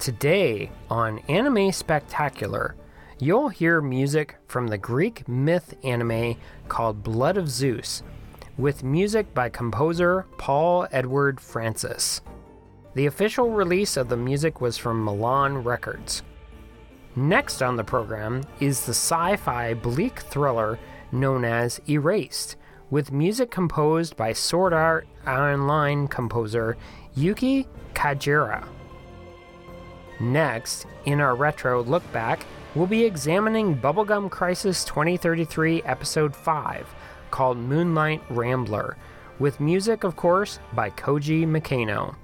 [0.00, 2.74] Today on Anime Spectacular,
[3.18, 6.36] you'll hear music from the Greek myth anime
[6.68, 8.02] called Blood of Zeus,
[8.56, 12.22] with music by composer Paul Edward Francis.
[12.94, 16.22] The official release of the music was from Milan Records.
[17.14, 20.78] Next on the program is the sci fi bleak thriller
[21.12, 22.56] known as Erased,
[22.88, 26.78] with music composed by Sword Art Online composer
[27.14, 28.66] Yuki Kajiura.
[30.20, 36.86] Next, in our retro look back, we'll be examining Bubblegum Crisis 2033 Episode 5,
[37.30, 38.98] called Moonlight Rambler,
[39.38, 42.16] with music, of course, by Koji Makaino.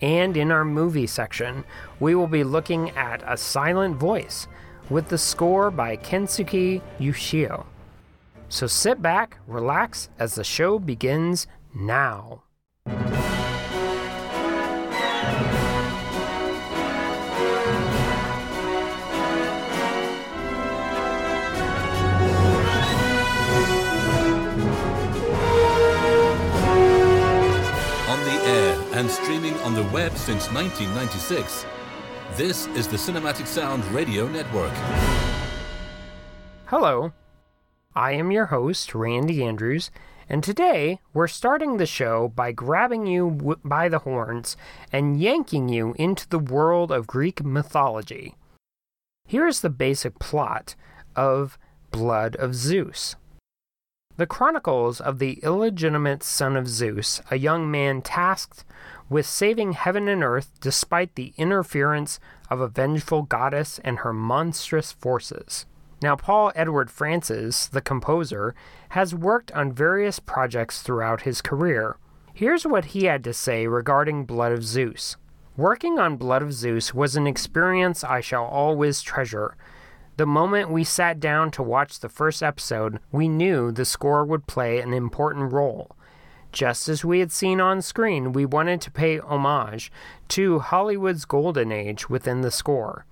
[0.00, 1.64] And in our movie section,
[1.98, 4.46] we will be looking at A Silent Voice,
[4.88, 7.66] with the score by Kensuke Ushio.
[8.48, 12.44] So sit back, relax, as the show begins now.
[28.98, 31.64] And streaming on the web since 1996.
[32.34, 34.72] This is the Cinematic Sound Radio Network.
[36.64, 37.12] Hello,
[37.94, 39.92] I am your host, Randy Andrews,
[40.28, 44.56] and today we're starting the show by grabbing you w- by the horns
[44.90, 48.34] and yanking you into the world of Greek mythology.
[49.28, 50.74] Here's the basic plot
[51.14, 51.56] of
[51.92, 53.14] Blood of Zeus.
[54.16, 58.64] The chronicles of the illegitimate son of Zeus, a young man tasked
[59.08, 62.20] with saving heaven and earth despite the interference
[62.50, 65.66] of a vengeful goddess and her monstrous forces.
[66.00, 68.54] Now, Paul Edward Francis, the composer,
[68.90, 71.96] has worked on various projects throughout his career.
[72.32, 75.16] Here's what he had to say regarding Blood of Zeus.
[75.56, 79.56] Working on Blood of Zeus was an experience I shall always treasure.
[80.16, 84.46] The moment we sat down to watch the first episode, we knew the score would
[84.46, 85.96] play an important role.
[86.58, 89.92] Just as we had seen on screen, we wanted to pay homage
[90.26, 93.06] to Hollywood's golden age within the score,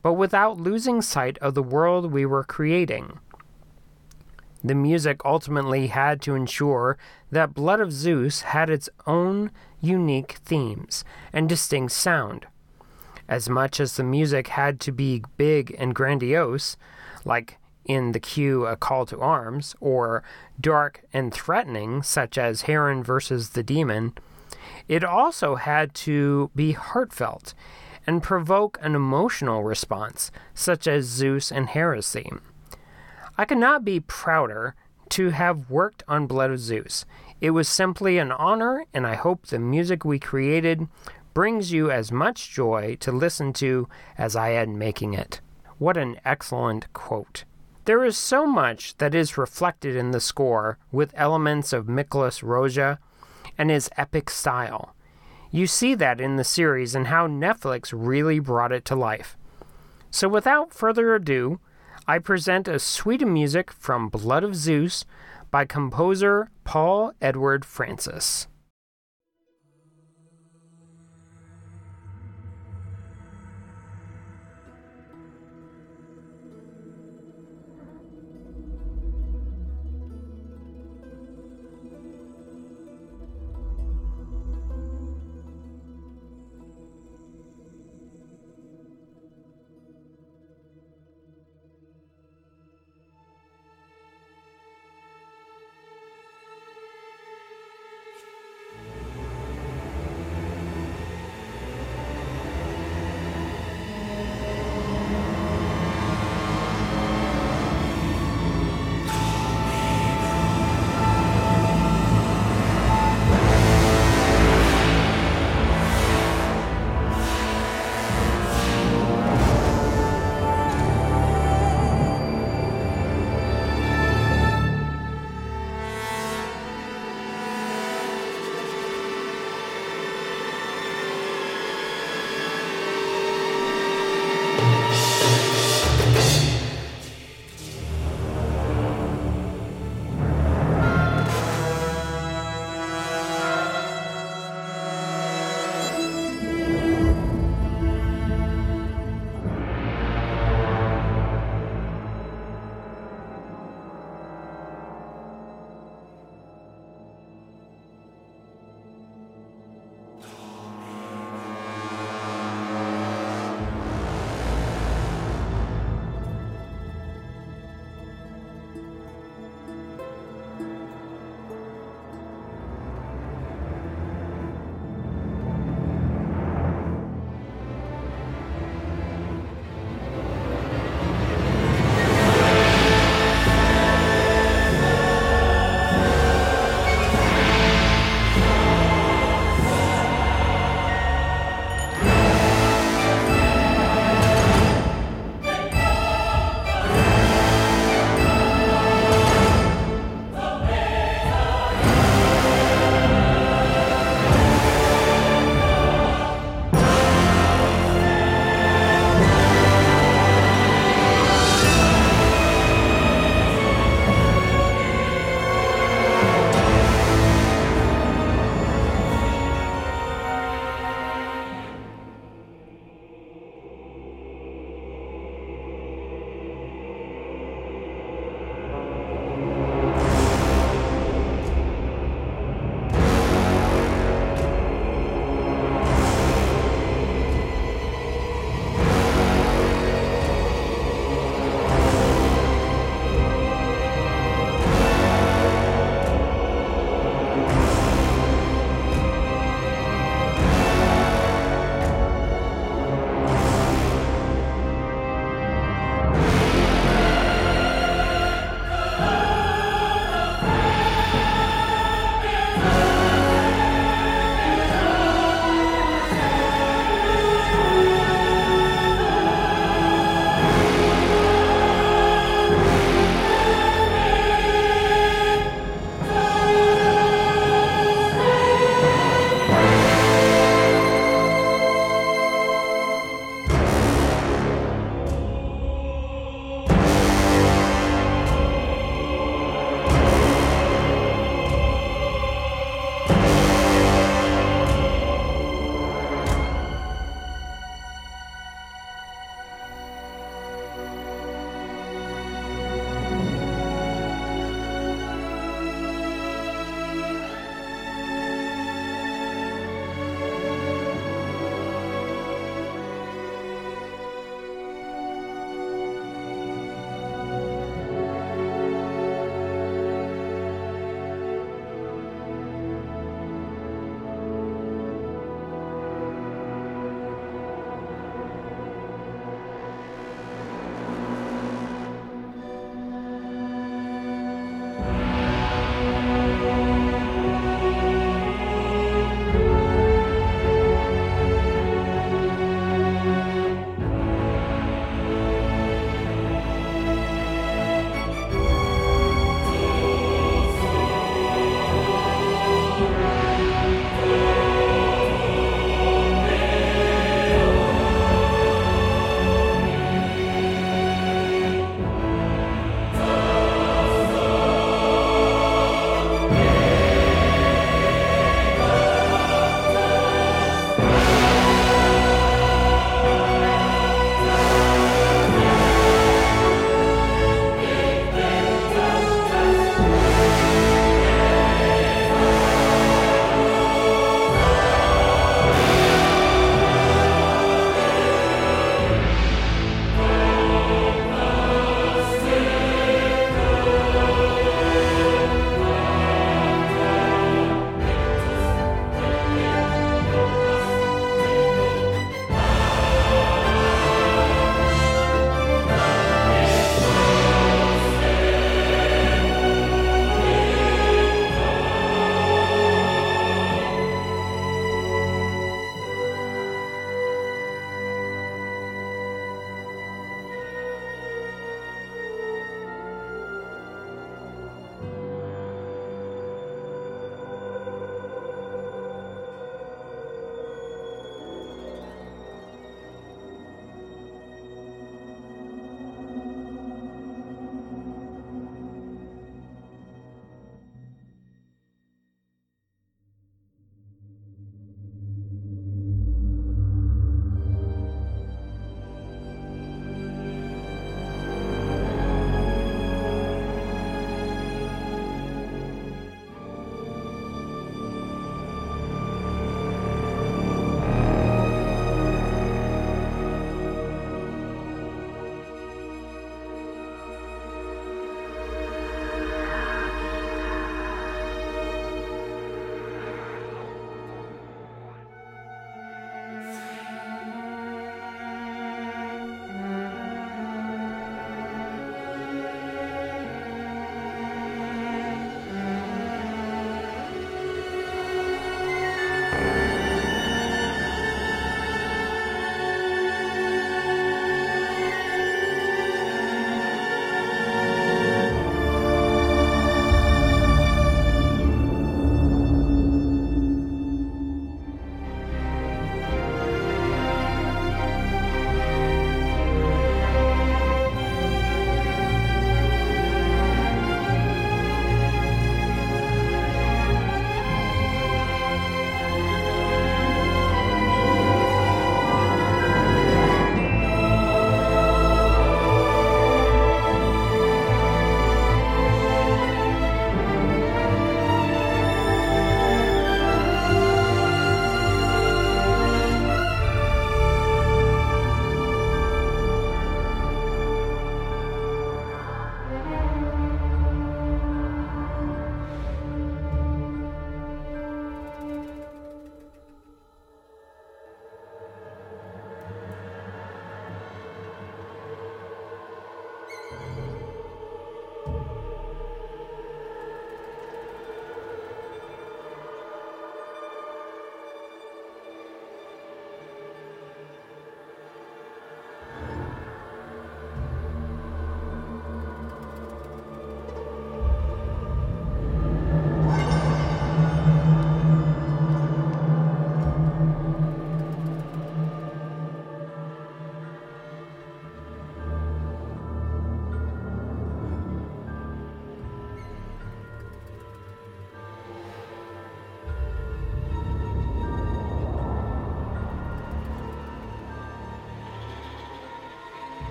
[0.00, 3.20] but without losing sight of the world we were creating.
[4.64, 6.96] The music ultimately had to ensure
[7.30, 9.50] that Blood of Zeus had its own
[9.82, 12.46] unique themes and distinct sound.
[13.28, 16.78] As much as the music had to be big and grandiose,
[17.26, 17.57] like
[17.88, 20.22] in the cue A Call to Arms, or
[20.60, 24.12] dark and threatening, such as Heron versus the Demon,
[24.86, 27.54] it also had to be heartfelt
[28.06, 32.30] and provoke an emotional response, such as Zeus and Heresy.
[33.36, 34.74] I could not be prouder
[35.10, 37.04] to have worked on Blood of Zeus.
[37.40, 40.88] It was simply an honor, and I hope the music we created
[41.34, 45.40] brings you as much joy to listen to as I had making it.
[45.78, 47.44] What an excellent quote.
[47.88, 52.98] There is so much that is reflected in the score with elements of Miklos Rozsa
[53.56, 54.94] and his epic style.
[55.50, 59.38] You see that in the series and how Netflix really brought it to life.
[60.10, 61.60] So without further ado,
[62.06, 65.06] I present a suite of music from Blood of Zeus
[65.50, 68.48] by composer Paul Edward Francis.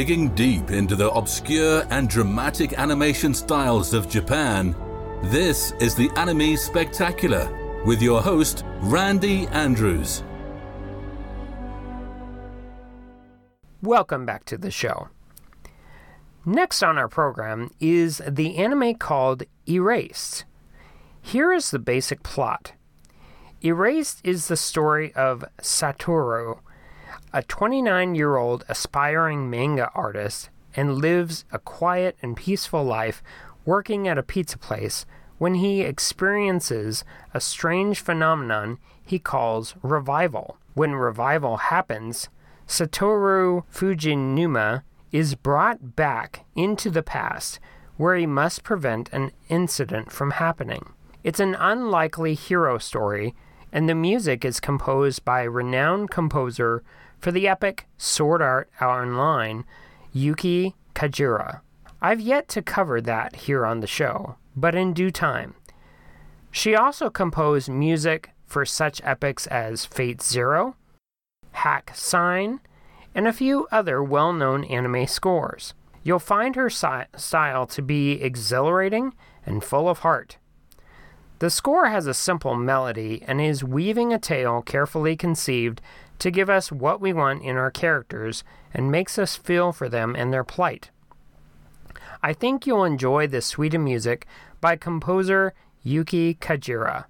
[0.00, 4.74] Digging deep into the obscure and dramatic animation styles of Japan,
[5.24, 10.22] this is the Anime Spectacular with your host, Randy Andrews.
[13.82, 15.10] Welcome back to the show.
[16.46, 20.46] Next on our program is the anime called Erased.
[21.20, 22.72] Here is the basic plot
[23.62, 26.60] Erased is the story of Satoru,
[27.32, 33.22] a 29 year old aspiring manga artist, and lives a quiet and peaceful life
[33.64, 35.04] working at a pizza place
[35.38, 40.56] when he experiences a strange phenomenon he calls revival.
[40.74, 42.28] When revival happens,
[42.66, 47.58] Satoru Fujinuma is brought back into the past
[47.96, 50.92] where he must prevent an incident from happening.
[51.24, 53.34] It's an unlikely hero story
[53.72, 56.82] and the music is composed by renowned composer
[57.20, 59.64] for the epic Sword Art Online,
[60.12, 61.60] Yuki Kajiura.
[62.02, 65.54] I've yet to cover that here on the show, but in due time.
[66.50, 70.74] She also composed music for such epics as Fate Zero,
[71.52, 72.60] Hack Sign,
[73.14, 75.74] and a few other well known anime scores.
[76.02, 79.12] You'll find her si- style to be exhilarating
[79.44, 80.38] and full of heart.
[81.40, 85.80] The score has a simple melody and is weaving a tale carefully conceived
[86.18, 90.14] to give us what we want in our characters and makes us feel for them
[90.14, 90.90] and their plight.
[92.22, 94.26] I think you'll enjoy this suite of music
[94.60, 97.06] by composer Yuki Kajiura.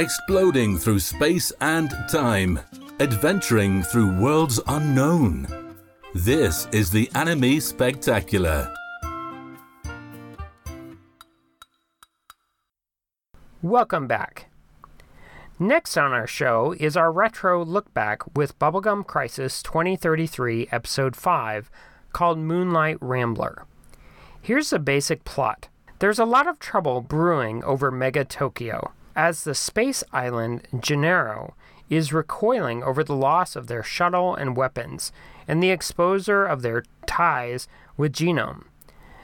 [0.00, 2.58] Exploding through space and time,
[3.00, 5.46] adventuring through worlds unknown.
[6.14, 8.72] This is the Anime Spectacular.
[13.60, 14.46] Welcome back.
[15.58, 21.70] Next on our show is our retro look back with Bubblegum Crisis 2033, Episode 5,
[22.14, 23.66] called Moonlight Rambler.
[24.40, 29.54] Here's the basic plot there's a lot of trouble brewing over Mega Tokyo, as the
[29.54, 31.54] space island Gennaro
[31.88, 35.12] is recoiling over the loss of their shuttle and weapons
[35.48, 38.64] and the exposure of their ties with Genom.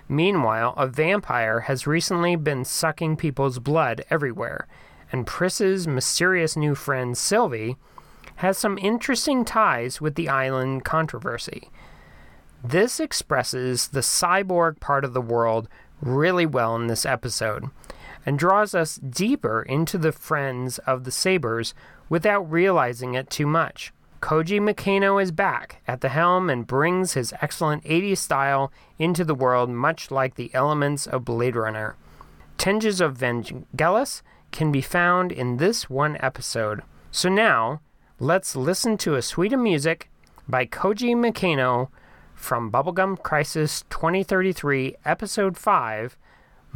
[0.08, 4.66] Meanwhile, a vampire has recently been sucking people's blood everywhere,
[5.10, 7.76] and Pris's mysterious new friend Sylvie
[8.36, 11.70] has some interesting ties with the island controversy.
[12.62, 15.68] This expresses the cyborg part of the world
[16.00, 17.70] really well in this episode
[18.26, 21.72] and draws us deeper into the friends of the Sabers
[22.08, 23.92] without realizing it too much.
[24.20, 29.34] Koji Makaino is back at the helm and brings his excellent 80s style into the
[29.34, 31.94] world, much like the elements of Blade Runner.
[32.58, 36.82] Tinges of Vangelis can be found in this one episode.
[37.12, 37.80] So now,
[38.18, 40.10] let's listen to a suite of music
[40.48, 41.88] by Koji Makaino
[42.34, 46.16] from Bubblegum Crisis 2033, Episode 5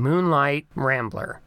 [0.01, 1.43] Moonlight Rambler.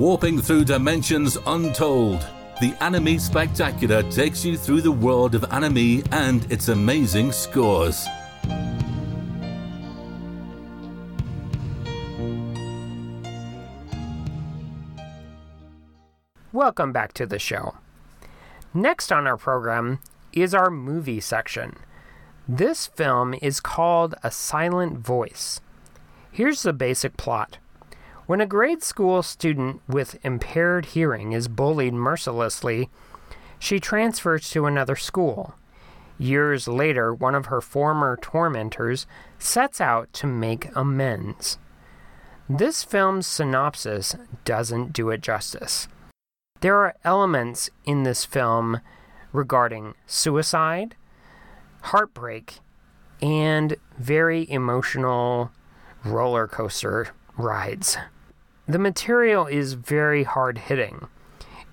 [0.00, 2.26] Warping through dimensions untold,
[2.58, 8.06] the Anime Spectacular takes you through the world of anime and its amazing scores.
[16.50, 17.74] Welcome back to the show.
[18.72, 19.98] Next on our program
[20.32, 21.76] is our movie section.
[22.48, 25.60] This film is called A Silent Voice.
[26.32, 27.58] Here's the basic plot.
[28.30, 32.88] When a grade school student with impaired hearing is bullied mercilessly,
[33.58, 35.56] she transfers to another school.
[36.16, 39.08] Years later, one of her former tormentors
[39.40, 41.58] sets out to make amends.
[42.48, 44.14] This film's synopsis
[44.44, 45.88] doesn't do it justice.
[46.60, 48.80] There are elements in this film
[49.32, 50.94] regarding suicide,
[51.80, 52.60] heartbreak,
[53.20, 55.50] and very emotional
[56.04, 57.96] roller coaster rides.
[58.70, 61.08] The material is very hard hitting.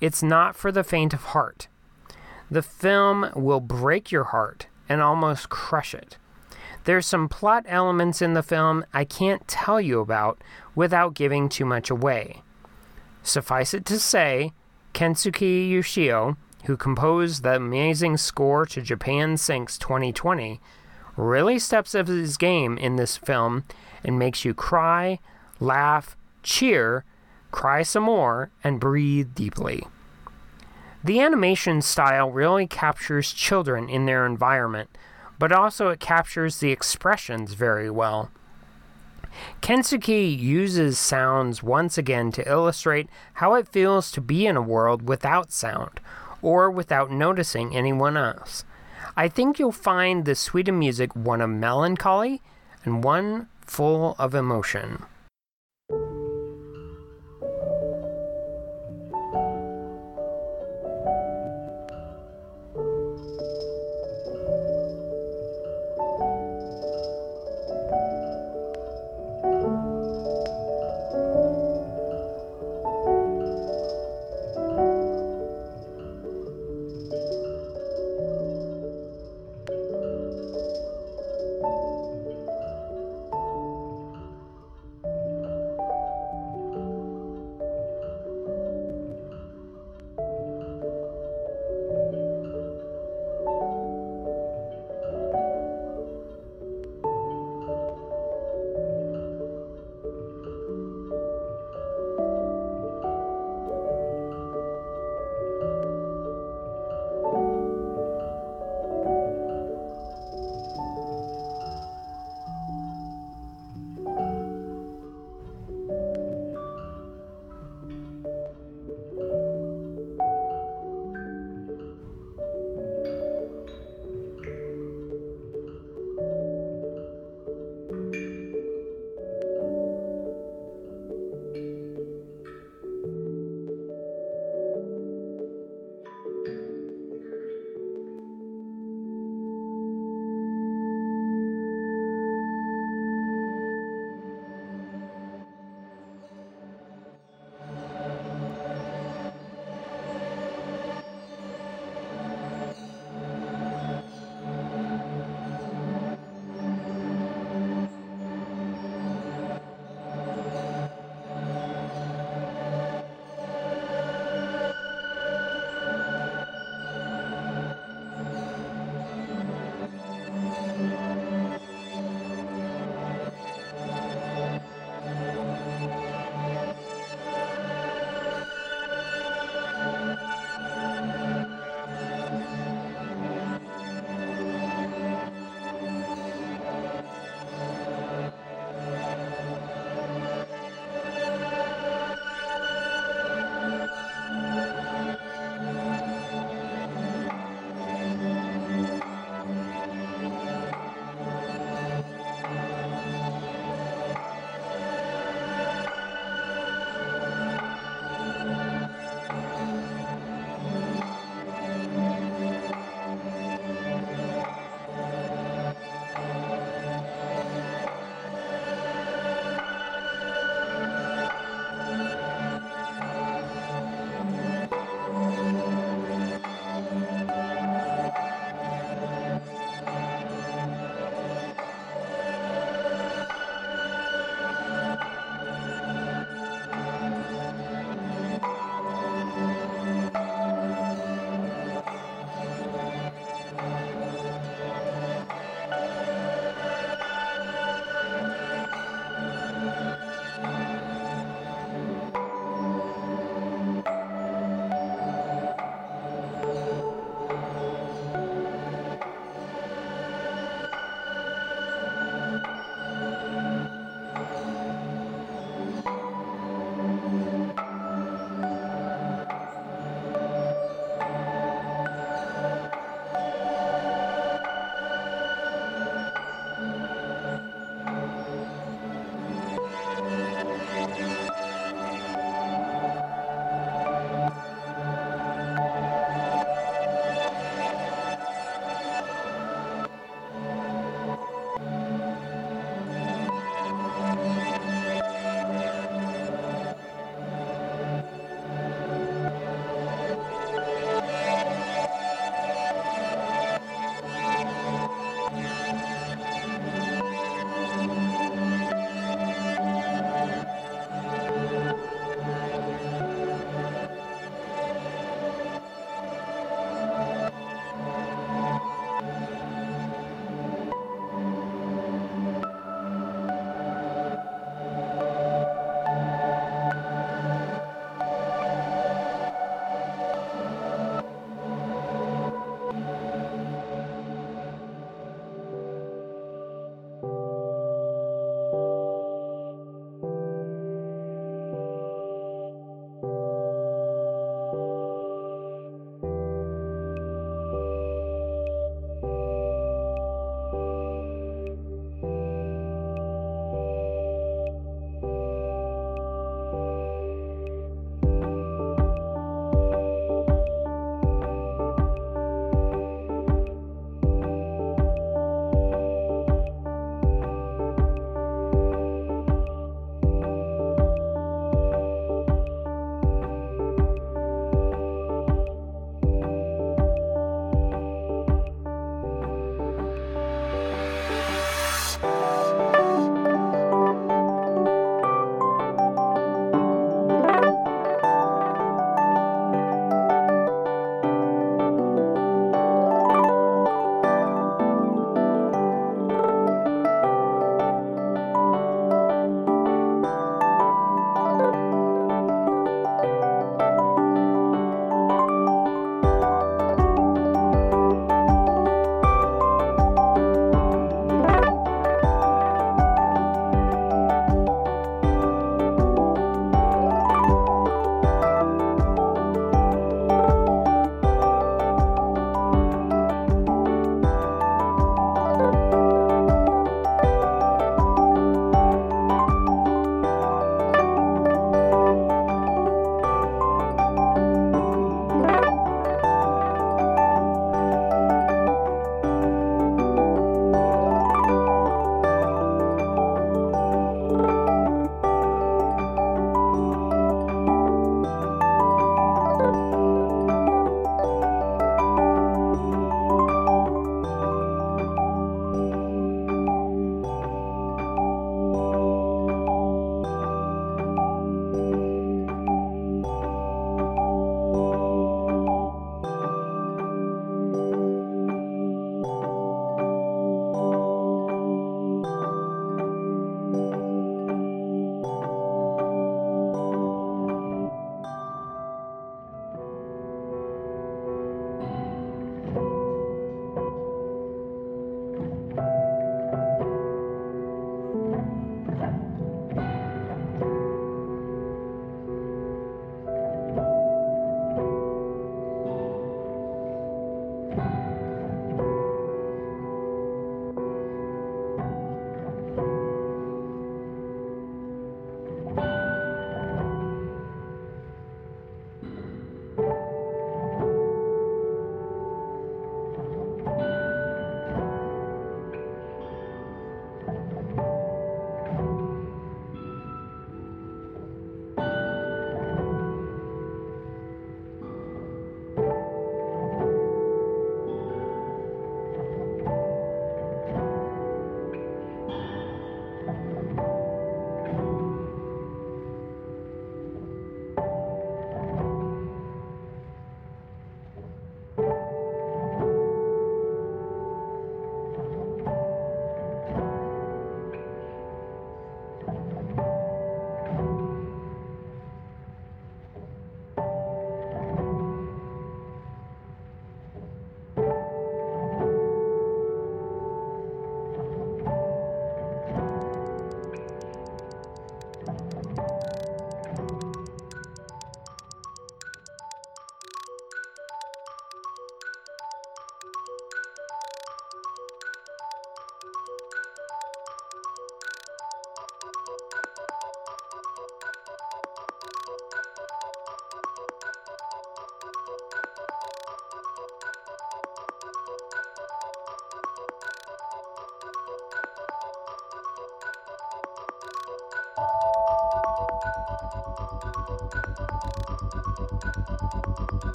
[0.00, 1.68] It's not for the faint of heart.
[2.50, 6.16] The film will break your heart and almost crush it.
[6.84, 10.40] There's some plot elements in the film I can't tell you about
[10.74, 12.40] without giving too much away.
[13.22, 14.54] Suffice it to say,
[14.94, 20.62] Kensuke Ushio, who composed the amazing score to Japan Sinks 2020,
[21.14, 23.64] really steps up his game in this film
[24.02, 25.18] and makes you cry,
[25.60, 26.15] laugh,
[26.46, 27.04] cheer,
[27.50, 29.82] cry some more, and breathe deeply.
[31.04, 34.88] The animation style really captures children in their environment,
[35.38, 38.30] but also it captures the expressions very well.
[39.60, 45.06] Kensuke uses sounds once again to illustrate how it feels to be in a world
[45.06, 46.00] without sound,
[46.40, 48.64] or without noticing anyone else.
[49.16, 52.40] I think you'll find the suite of music one of melancholy
[52.84, 55.04] and one full of emotion.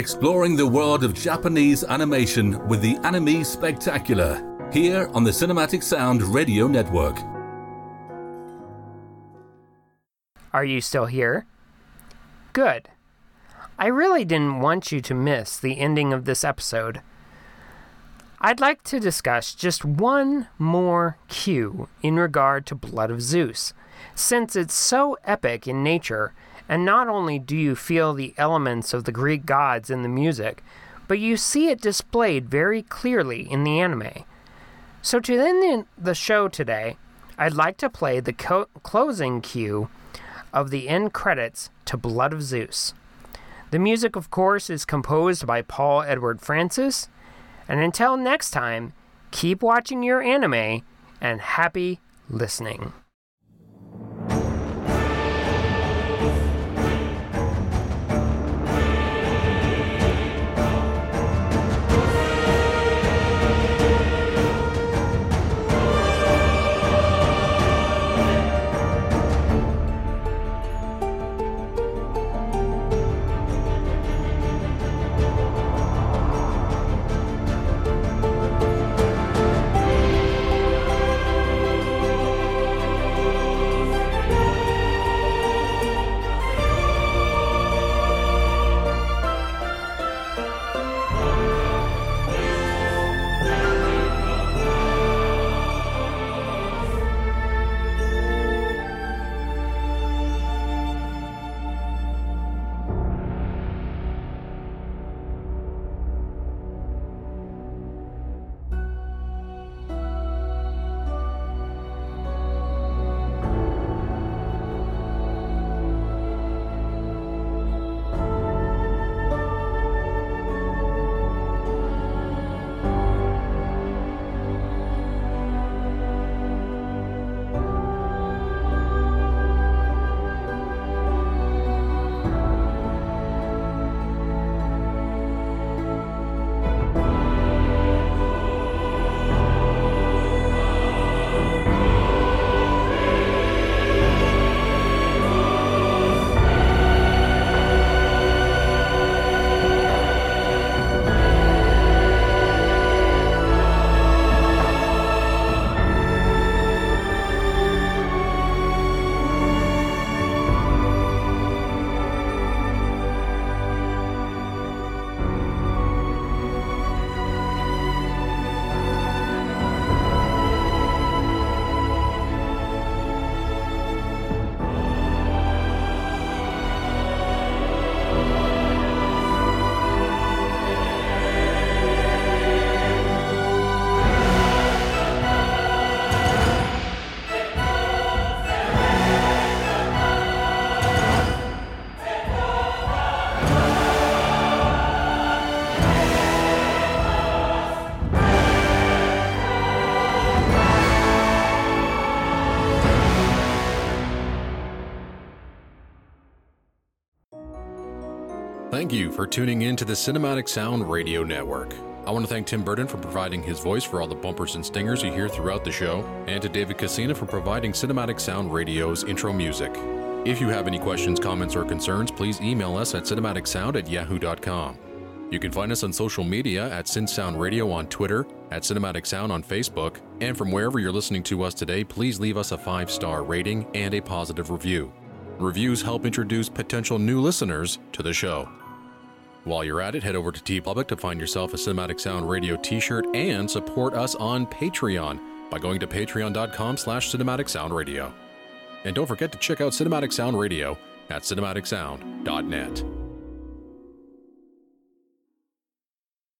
[0.00, 6.22] Exploring the world of Japanese animation with the Anime Spectacular, here on the Cinematic Sound
[6.22, 7.18] Radio Network.
[10.54, 11.44] Are you still here?
[12.54, 12.88] Good.
[13.78, 17.02] I really didn't want you to miss the ending of this episode.
[18.40, 23.74] I'd like to discuss just one more cue in regard to Blood of Zeus,
[24.14, 26.32] since it's so epic in nature,
[26.70, 30.62] and not only do you feel the elements of the Greek gods in the music,
[31.08, 34.24] but you see it displayed very clearly in the anime.
[35.02, 36.96] So, to end the show today,
[37.36, 39.88] I'd like to play the co- closing cue
[40.52, 42.94] of the end credits to Blood of Zeus.
[43.72, 47.08] The music, of course, is composed by Paul Edward Francis.
[47.66, 48.92] And until next time,
[49.32, 50.82] keep watching your anime
[51.20, 51.98] and happy
[52.28, 52.92] listening.
[209.20, 211.74] For tuning in to the Cinematic Sound Radio Network.
[212.06, 214.64] I want to thank Tim Burton for providing his voice for all the bumpers and
[214.64, 219.04] stingers you hear throughout the show, and to David Casina for providing Cinematic Sound Radio's
[219.04, 219.72] intro music.
[220.24, 224.78] If you have any questions, comments, or concerns, please email us at cinematicsound at yahoo.com.
[225.30, 229.30] You can find us on social media at Sound Radio on Twitter, at Cinematic Sound
[229.30, 232.90] on Facebook, and from wherever you're listening to us today, please leave us a five
[232.90, 234.90] star rating and a positive review.
[235.38, 238.48] Reviews help introduce potential new listeners to the show.
[239.44, 242.56] While you're at it, head over to TeePublic to find yourself a Cinematic Sound Radio
[242.56, 245.18] t-shirt and support us on Patreon
[245.50, 248.12] by going to patreon.com slash cinematic sound radio.
[248.84, 250.78] And don't forget to check out Cinematic Sound Radio
[251.10, 252.99] at cinematicsound.net.